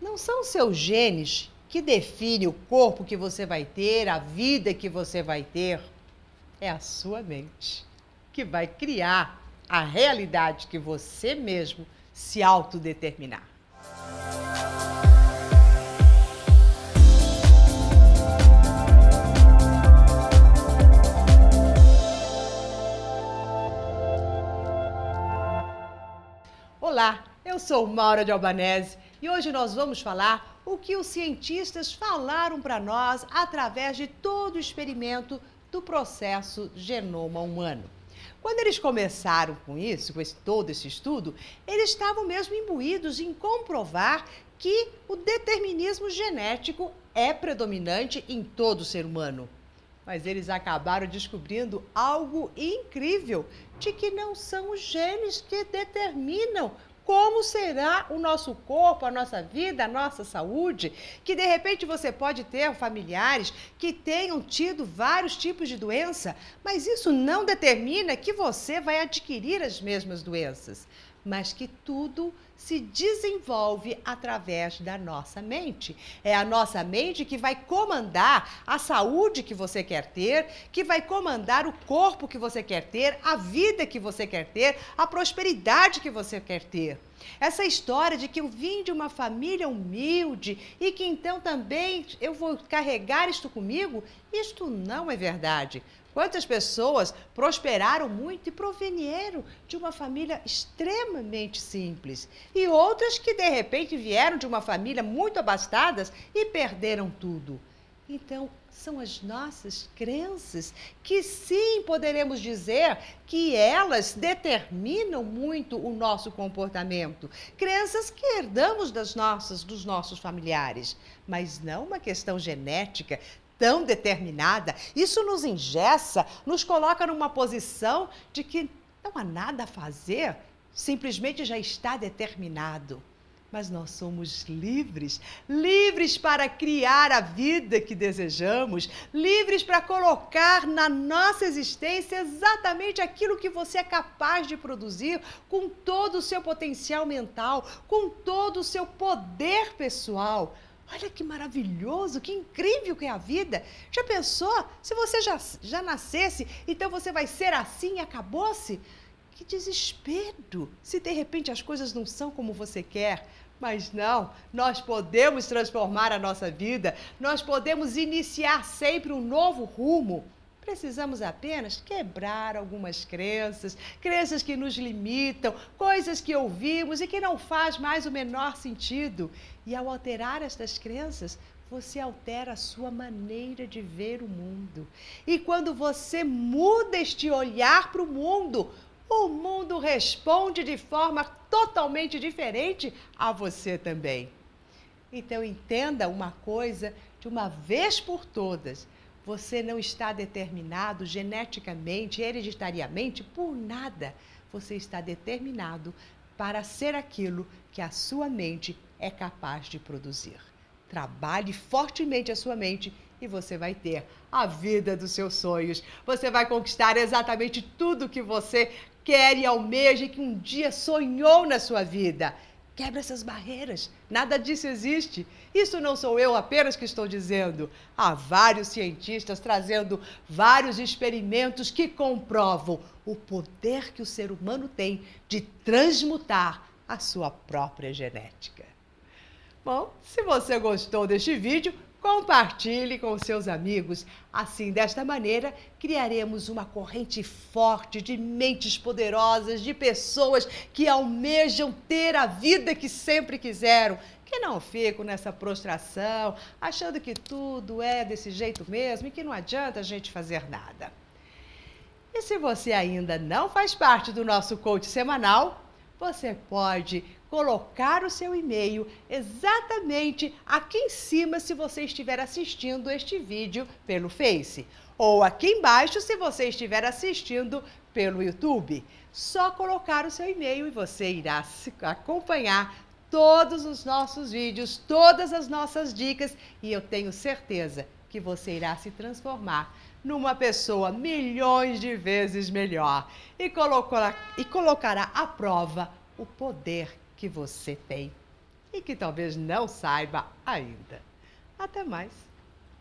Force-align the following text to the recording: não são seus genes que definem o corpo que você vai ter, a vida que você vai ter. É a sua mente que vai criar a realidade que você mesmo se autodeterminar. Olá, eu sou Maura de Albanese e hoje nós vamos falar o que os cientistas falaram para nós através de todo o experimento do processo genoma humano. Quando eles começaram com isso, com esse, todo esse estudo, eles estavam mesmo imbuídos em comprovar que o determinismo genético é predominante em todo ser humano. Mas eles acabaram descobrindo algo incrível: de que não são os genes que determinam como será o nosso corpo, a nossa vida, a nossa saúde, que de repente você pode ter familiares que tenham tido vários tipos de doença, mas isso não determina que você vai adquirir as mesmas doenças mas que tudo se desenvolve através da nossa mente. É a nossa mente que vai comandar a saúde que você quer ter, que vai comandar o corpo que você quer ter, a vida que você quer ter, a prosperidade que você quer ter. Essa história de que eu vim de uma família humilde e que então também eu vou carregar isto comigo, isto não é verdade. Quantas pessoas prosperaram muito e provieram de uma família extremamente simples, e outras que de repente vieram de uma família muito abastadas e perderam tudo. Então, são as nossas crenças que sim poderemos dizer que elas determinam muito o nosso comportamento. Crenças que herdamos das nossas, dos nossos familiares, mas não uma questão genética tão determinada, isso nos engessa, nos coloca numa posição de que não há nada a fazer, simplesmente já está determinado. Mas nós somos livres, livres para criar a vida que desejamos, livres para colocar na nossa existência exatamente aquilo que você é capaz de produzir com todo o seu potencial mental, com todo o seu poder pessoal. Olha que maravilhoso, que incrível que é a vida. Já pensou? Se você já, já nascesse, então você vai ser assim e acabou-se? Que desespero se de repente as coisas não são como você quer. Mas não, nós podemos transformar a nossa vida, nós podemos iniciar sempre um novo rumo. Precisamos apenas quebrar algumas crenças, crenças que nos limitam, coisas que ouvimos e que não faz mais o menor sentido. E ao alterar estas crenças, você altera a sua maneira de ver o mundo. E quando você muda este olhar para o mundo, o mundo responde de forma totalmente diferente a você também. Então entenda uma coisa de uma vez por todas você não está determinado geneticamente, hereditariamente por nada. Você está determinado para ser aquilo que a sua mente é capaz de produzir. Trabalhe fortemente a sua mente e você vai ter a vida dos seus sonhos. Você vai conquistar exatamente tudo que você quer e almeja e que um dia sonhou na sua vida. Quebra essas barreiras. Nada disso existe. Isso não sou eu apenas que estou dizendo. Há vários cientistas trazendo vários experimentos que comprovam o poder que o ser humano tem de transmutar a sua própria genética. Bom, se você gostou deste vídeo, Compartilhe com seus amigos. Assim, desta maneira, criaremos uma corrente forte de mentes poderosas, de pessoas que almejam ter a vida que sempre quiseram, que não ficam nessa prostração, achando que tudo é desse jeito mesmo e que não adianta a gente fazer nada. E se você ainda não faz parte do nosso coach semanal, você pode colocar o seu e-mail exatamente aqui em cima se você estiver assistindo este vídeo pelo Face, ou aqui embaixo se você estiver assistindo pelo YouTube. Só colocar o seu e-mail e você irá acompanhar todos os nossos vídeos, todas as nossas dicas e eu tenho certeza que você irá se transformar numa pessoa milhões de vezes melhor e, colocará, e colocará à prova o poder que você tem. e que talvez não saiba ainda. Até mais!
não 0.00 0.16
são 0.16 0.44
seus 0.44 0.76
genes 0.76 1.50
que 1.68 1.82
definem 1.82 2.46
o 2.46 2.52
corpo 2.52 3.04
que 3.04 3.16
você 3.16 3.44
vai 3.44 3.64
ter, 3.64 4.08
a 4.08 4.18
vida 4.18 4.72
que 4.72 4.88
você 4.88 5.22
vai 5.22 5.42
ter. 5.42 5.80
É 6.60 6.70
a 6.70 6.80
sua 6.80 7.22
mente 7.22 7.84
que 8.32 8.44
vai 8.44 8.66
criar 8.66 9.42
a 9.68 9.82
realidade 9.82 10.66
que 10.66 10.78
você 10.78 11.34
mesmo 11.34 11.86
se 12.12 12.42
autodeterminar. 12.42 13.46
Olá, 26.80 27.24
eu 27.44 27.58
sou 27.58 27.86
Maura 27.86 28.24
de 28.24 28.32
Albanese 28.32 28.96
e 29.20 29.28
hoje 29.28 29.50
nós 29.50 29.74
vamos 29.74 30.00
falar 30.00 30.60
o 30.64 30.78
que 30.78 30.96
os 30.96 31.06
cientistas 31.06 31.92
falaram 31.92 32.60
para 32.60 32.78
nós 32.78 33.26
através 33.30 33.96
de 33.96 34.06
todo 34.06 34.56
o 34.56 34.60
experimento 34.60 35.40
do 35.72 35.82
processo 35.82 36.70
genoma 36.74 37.40
humano. 37.40 37.84
Quando 38.40 38.60
eles 38.60 38.78
começaram 38.78 39.56
com 39.66 39.76
isso, 39.76 40.14
com 40.14 40.20
esse, 40.20 40.34
todo 40.36 40.70
esse 40.70 40.86
estudo, 40.86 41.34
eles 41.66 41.90
estavam 41.90 42.26
mesmo 42.26 42.54
imbuídos 42.54 43.18
em 43.18 43.34
comprovar 43.34 44.24
que 44.58 44.88
o 45.08 45.16
determinismo 45.16 46.08
genético 46.10 46.92
é 47.14 47.32
predominante 47.32 48.24
em 48.28 48.42
todo 48.42 48.84
ser 48.84 49.04
humano. 49.04 49.48
Mas 50.06 50.26
eles 50.26 50.48
acabaram 50.48 51.06
descobrindo 51.06 51.82
algo 51.94 52.50
incrível: 52.56 53.44
de 53.78 53.92
que 53.92 54.10
não 54.10 54.34
são 54.34 54.70
os 54.70 54.80
genes 54.80 55.40
que 55.40 55.64
determinam 55.64 56.72
como 57.08 57.42
será 57.42 58.04
o 58.10 58.18
nosso 58.18 58.54
corpo, 58.54 59.06
a 59.06 59.10
nossa 59.10 59.42
vida, 59.42 59.86
a 59.86 59.88
nossa 59.88 60.24
saúde, 60.24 60.92
que 61.24 61.34
de 61.34 61.46
repente 61.46 61.86
você 61.86 62.12
pode 62.12 62.44
ter 62.44 62.74
familiares 62.74 63.50
que 63.78 63.94
tenham 63.94 64.42
tido 64.42 64.84
vários 64.84 65.34
tipos 65.34 65.70
de 65.70 65.78
doença, 65.78 66.36
mas 66.62 66.86
isso 66.86 67.10
não 67.10 67.46
determina 67.46 68.14
que 68.14 68.34
você 68.34 68.78
vai 68.78 69.00
adquirir 69.00 69.62
as 69.62 69.80
mesmas 69.80 70.22
doenças 70.22 70.86
mas 71.24 71.52
que 71.52 71.68
tudo 71.84 72.32
se 72.58 72.80
desenvolve 72.80 73.96
através 74.04 74.80
da 74.80 74.98
nossa 74.98 75.40
mente. 75.40 75.96
É 76.24 76.34
a 76.34 76.44
nossa 76.44 76.82
mente 76.82 77.24
que 77.24 77.38
vai 77.38 77.54
comandar 77.54 78.62
a 78.66 78.78
saúde 78.78 79.44
que 79.44 79.54
você 79.54 79.82
quer 79.84 80.06
ter, 80.06 80.46
que 80.72 80.82
vai 80.82 81.00
comandar 81.00 81.68
o 81.68 81.72
corpo 81.86 82.26
que 82.26 82.36
você 82.36 82.60
quer 82.62 82.82
ter, 82.82 83.16
a 83.22 83.36
vida 83.36 83.86
que 83.86 84.00
você 84.00 84.26
quer 84.26 84.46
ter, 84.46 84.76
a 84.98 85.06
prosperidade 85.06 86.00
que 86.00 86.10
você 86.10 86.40
quer 86.40 86.64
ter. 86.64 86.98
Essa 87.40 87.64
história 87.64 88.18
de 88.18 88.26
que 88.26 88.40
eu 88.40 88.48
vim 88.48 88.82
de 88.82 88.90
uma 88.90 89.08
família 89.08 89.68
humilde 89.68 90.58
e 90.80 90.90
que 90.90 91.04
então 91.04 91.40
também 91.40 92.04
eu 92.20 92.34
vou 92.34 92.56
carregar 92.68 93.28
isto 93.28 93.48
comigo, 93.48 94.02
isto 94.32 94.66
não 94.66 95.10
é 95.10 95.16
verdade. 95.16 95.82
Quantas 96.18 96.44
pessoas 96.44 97.14
prosperaram 97.32 98.08
muito 98.08 98.48
e 98.48 98.50
provieram 98.50 99.44
de 99.68 99.76
uma 99.76 99.92
família 99.92 100.42
extremamente 100.44 101.60
simples, 101.60 102.28
e 102.54 102.66
outras 102.68 103.18
que 103.18 103.34
de 103.34 103.48
repente 103.48 103.96
vieram 103.96 104.36
de 104.36 104.46
uma 104.46 104.60
família 104.60 105.02
muito 105.02 105.38
abastadas 105.38 106.12
e 106.34 106.46
perderam 106.46 107.10
tudo. 107.10 107.60
Então, 108.08 108.48
são 108.70 109.00
as 109.00 109.20
nossas 109.20 109.88
crenças 109.94 110.72
que 111.02 111.22
sim 111.22 111.82
poderemos 111.82 112.40
dizer 112.40 112.96
que 113.26 113.54
elas 113.54 114.14
determinam 114.14 115.22
muito 115.22 115.76
o 115.76 115.92
nosso 115.92 116.30
comportamento. 116.30 117.28
Crenças 117.56 118.08
que 118.08 118.24
herdamos 118.38 118.90
das 118.90 119.14
nossas, 119.14 119.62
dos 119.62 119.84
nossos 119.84 120.18
familiares, 120.18 120.96
mas 121.26 121.60
não 121.60 121.84
uma 121.84 121.98
questão 121.98 122.38
genética 122.38 123.20
tão 123.58 123.84
determinada, 123.84 124.74
isso 124.94 125.22
nos 125.24 125.44
engessa, 125.44 126.24
nos 126.46 126.62
coloca 126.62 127.06
numa 127.06 127.28
posição 127.28 128.08
de 128.32 128.44
que 128.44 128.70
não 129.02 129.12
há 129.16 129.24
nada 129.24 129.64
a 129.64 129.66
fazer, 129.66 130.36
simplesmente 130.78 131.44
já 131.44 131.58
está 131.58 131.96
determinado. 131.96 133.02
Mas 133.50 133.68
nós 133.68 133.90
somos 133.90 134.44
livres, 134.44 135.20
livres 135.48 136.16
para 136.16 136.48
criar 136.48 137.10
a 137.10 137.20
vida 137.20 137.80
que 137.80 137.94
desejamos, 137.94 138.88
livres 139.12 139.62
para 139.62 139.80
colocar 139.80 140.66
na 140.66 140.88
nossa 140.88 141.46
existência 141.46 142.20
exatamente 142.20 143.00
aquilo 143.00 143.38
que 143.38 143.48
você 143.48 143.78
é 143.78 143.82
capaz 143.82 144.46
de 144.46 144.56
produzir 144.56 145.20
com 145.48 145.68
todo 145.68 146.18
o 146.18 146.22
seu 146.22 146.42
potencial 146.42 147.04
mental, 147.04 147.66
com 147.88 148.08
todo 148.10 148.60
o 148.60 148.64
seu 148.64 148.86
poder 148.86 149.72
pessoal. 149.74 150.54
Olha 150.92 151.10
que 151.10 151.24
maravilhoso, 151.24 152.20
que 152.20 152.32
incrível 152.32 152.94
que 152.94 153.06
é 153.06 153.10
a 153.10 153.18
vida. 153.18 153.64
Já 153.90 154.04
pensou? 154.04 154.64
Se 154.80 154.94
você 154.94 155.22
já, 155.22 155.40
já 155.60 155.82
nascesse, 155.82 156.46
então 156.68 156.88
você 156.88 157.10
vai 157.10 157.26
ser 157.26 157.52
assim 157.52 157.96
e 157.96 158.00
acabou-se? 158.00 158.78
Que 159.38 159.44
desespero 159.44 160.68
se 160.82 160.98
de 160.98 161.12
repente 161.12 161.48
as 161.48 161.62
coisas 161.62 161.94
não 161.94 162.04
são 162.04 162.28
como 162.28 162.52
você 162.52 162.82
quer. 162.82 163.24
Mas 163.60 163.92
não, 163.92 164.32
nós 164.52 164.80
podemos 164.80 165.46
transformar 165.46 166.10
a 166.10 166.18
nossa 166.18 166.50
vida, 166.50 166.96
nós 167.20 167.40
podemos 167.40 167.96
iniciar 167.96 168.64
sempre 168.64 169.12
um 169.12 169.20
novo 169.20 169.62
rumo. 169.62 170.24
Precisamos 170.60 171.22
apenas 171.22 171.80
quebrar 171.80 172.56
algumas 172.56 173.04
crenças, 173.04 173.78
crenças 174.00 174.42
que 174.42 174.56
nos 174.56 174.76
limitam, 174.76 175.54
coisas 175.76 176.20
que 176.20 176.34
ouvimos 176.34 177.00
e 177.00 177.06
que 177.06 177.20
não 177.20 177.38
faz 177.38 177.78
mais 177.78 178.06
o 178.06 178.10
menor 178.10 178.56
sentido. 178.56 179.30
E 179.64 179.72
ao 179.72 179.88
alterar 179.88 180.42
estas 180.42 180.78
crenças, 180.78 181.38
você 181.70 182.00
altera 182.00 182.52
a 182.52 182.56
sua 182.56 182.90
maneira 182.90 183.66
de 183.66 183.82
ver 183.82 184.22
o 184.22 184.28
mundo. 184.28 184.86
E 185.26 185.38
quando 185.38 185.74
você 185.74 186.24
muda 186.24 186.96
este 186.96 187.30
olhar 187.30 187.92
para 187.92 188.02
o 188.02 188.06
mundo, 188.06 188.70
o 189.08 189.28
mundo 189.28 189.78
responde 189.78 190.62
de 190.62 190.76
forma 190.76 191.24
totalmente 191.50 192.18
diferente 192.18 192.92
a 193.16 193.32
você 193.32 193.78
também. 193.78 194.28
Então 195.12 195.42
entenda 195.42 196.08
uma 196.08 196.32
coisa 196.44 196.94
de 197.20 197.28
uma 197.28 197.48
vez 197.48 197.98
por 197.98 198.24
todas 198.24 198.86
você 199.28 199.62
não 199.62 199.78
está 199.78 200.10
determinado 200.10 201.04
geneticamente, 201.04 202.22
hereditariamente 202.22 203.22
por 203.22 203.54
nada. 203.54 204.14
Você 204.50 204.74
está 204.74 205.02
determinado 205.02 205.94
para 206.34 206.64
ser 206.64 206.94
aquilo 206.94 207.46
que 207.70 207.82
a 207.82 207.90
sua 207.90 208.30
mente 208.30 208.74
é 208.98 209.10
capaz 209.10 209.66
de 209.66 209.78
produzir. 209.78 210.40
Trabalhe 210.88 211.52
fortemente 211.52 212.32
a 212.32 212.36
sua 212.36 212.56
mente 212.56 212.90
e 213.20 213.26
você 213.26 213.58
vai 213.58 213.74
ter 213.74 214.04
a 214.30 214.46
vida 214.46 214.96
dos 214.96 215.12
seus 215.12 215.34
sonhos. 215.34 215.82
Você 216.06 216.30
vai 216.30 216.46
conquistar 216.46 216.96
exatamente 216.96 217.62
tudo 217.62 218.08
que 218.08 218.22
você 218.22 218.72
quer 219.04 219.36
e 219.36 219.46
almeja 219.46 220.04
e 220.04 220.08
que 220.08 220.20
um 220.20 220.38
dia 220.38 220.70
sonhou 220.70 221.46
na 221.46 221.58
sua 221.58 221.82
vida. 221.82 222.34
Quebra 222.76 223.00
essas 223.00 223.24
barreiras. 223.24 223.90
Nada 224.08 224.38
disso 224.38 224.68
existe. 224.68 225.26
Isso 225.52 225.80
não 225.80 225.96
sou 225.96 226.16
eu 226.16 226.36
apenas 226.36 226.76
que 226.76 226.84
estou 226.84 227.08
dizendo. 227.08 227.68
Há 227.96 228.14
vários 228.14 228.68
cientistas 228.68 229.40
trazendo 229.40 230.00
vários 230.28 230.78
experimentos 230.78 231.72
que 231.72 231.88
comprovam 231.88 232.78
o 233.04 233.16
poder 233.16 233.92
que 233.92 234.00
o 234.00 234.06
ser 234.06 234.30
humano 234.30 234.68
tem 234.68 235.02
de 235.26 235.40
transmutar 235.40 236.68
a 236.86 237.00
sua 237.00 237.30
própria 237.30 237.92
genética. 237.92 238.64
Bom, 239.64 239.92
se 240.02 240.22
você 240.22 240.58
gostou 240.58 241.06
deste 241.06 241.34
vídeo, 241.34 241.74
Compartilhe 242.00 242.98
com 242.98 243.18
seus 243.18 243.48
amigos. 243.48 244.06
Assim, 244.32 244.70
desta 244.70 245.04
maneira, 245.04 245.52
criaremos 245.80 246.48
uma 246.48 246.64
corrente 246.64 247.22
forte 247.22 248.00
de 248.00 248.16
mentes 248.16 248.78
poderosas, 248.78 249.60
de 249.60 249.74
pessoas 249.74 250.46
que 250.72 250.86
almejam 250.86 251.72
ter 251.88 252.14
a 252.14 252.26
vida 252.26 252.74
que 252.74 252.88
sempre 252.88 253.36
quiseram, 253.36 253.98
que 254.24 254.38
não 254.38 254.60
ficam 254.60 255.04
nessa 255.04 255.32
prostração, 255.32 256.36
achando 256.60 257.00
que 257.00 257.14
tudo 257.14 257.82
é 257.82 258.04
desse 258.04 258.30
jeito 258.30 258.64
mesmo 258.68 259.08
e 259.08 259.10
que 259.10 259.24
não 259.24 259.32
adianta 259.32 259.80
a 259.80 259.82
gente 259.82 260.12
fazer 260.12 260.48
nada. 260.48 260.92
E 262.14 262.22
se 262.22 262.38
você 262.38 262.72
ainda 262.72 263.18
não 263.18 263.48
faz 263.48 263.74
parte 263.74 264.12
do 264.12 264.24
nosso 264.24 264.56
coach 264.56 264.86
semanal, 264.86 265.67
você 265.98 266.36
pode 266.48 267.04
colocar 267.28 268.04
o 268.04 268.10
seu 268.10 268.34
e-mail 268.34 268.86
exatamente 269.10 270.34
aqui 270.46 270.78
em 270.78 270.88
cima 270.88 271.40
se 271.40 271.52
você 271.52 271.82
estiver 271.82 272.20
assistindo 272.20 272.90
este 272.90 273.18
vídeo 273.18 273.66
pelo 273.86 274.08
Face, 274.08 274.66
ou 274.96 275.22
aqui 275.22 275.48
embaixo 275.48 276.00
se 276.00 276.16
você 276.16 276.48
estiver 276.48 276.84
assistindo 276.84 277.62
pelo 277.92 278.22
YouTube. 278.22 278.84
Só 279.12 279.50
colocar 279.50 280.06
o 280.06 280.10
seu 280.10 280.28
e-mail 280.30 280.66
e 280.66 280.70
você 280.70 281.10
irá 281.10 281.44
acompanhar 281.82 282.74
todos 283.10 283.64
os 283.64 283.84
nossos 283.84 284.32
vídeos, 284.32 284.76
todas 284.76 285.32
as 285.32 285.48
nossas 285.48 285.92
dicas 285.92 286.36
e 286.62 286.72
eu 286.72 286.80
tenho 286.80 287.12
certeza 287.12 287.86
que 288.08 288.20
você 288.20 288.56
irá 288.56 288.76
se 288.76 288.90
transformar 288.90 289.74
numa 290.02 290.34
pessoa 290.34 290.90
milhões 290.90 291.80
de 291.80 291.96
vezes 291.96 292.50
melhor 292.50 293.10
e, 293.38 293.50
colocará, 293.50 294.14
e 294.36 294.44
colocará 294.44 295.10
à 295.14 295.26
prova 295.26 295.90
o 296.16 296.24
poder 296.24 296.98
que 297.16 297.28
você 297.28 297.76
tem. 297.76 298.12
e 298.72 298.82
que 298.82 298.94
talvez 298.94 299.36
não 299.36 299.66
saiba 299.66 300.26
ainda. 300.44 301.00
Até 301.58 301.82
mais! 301.82 302.27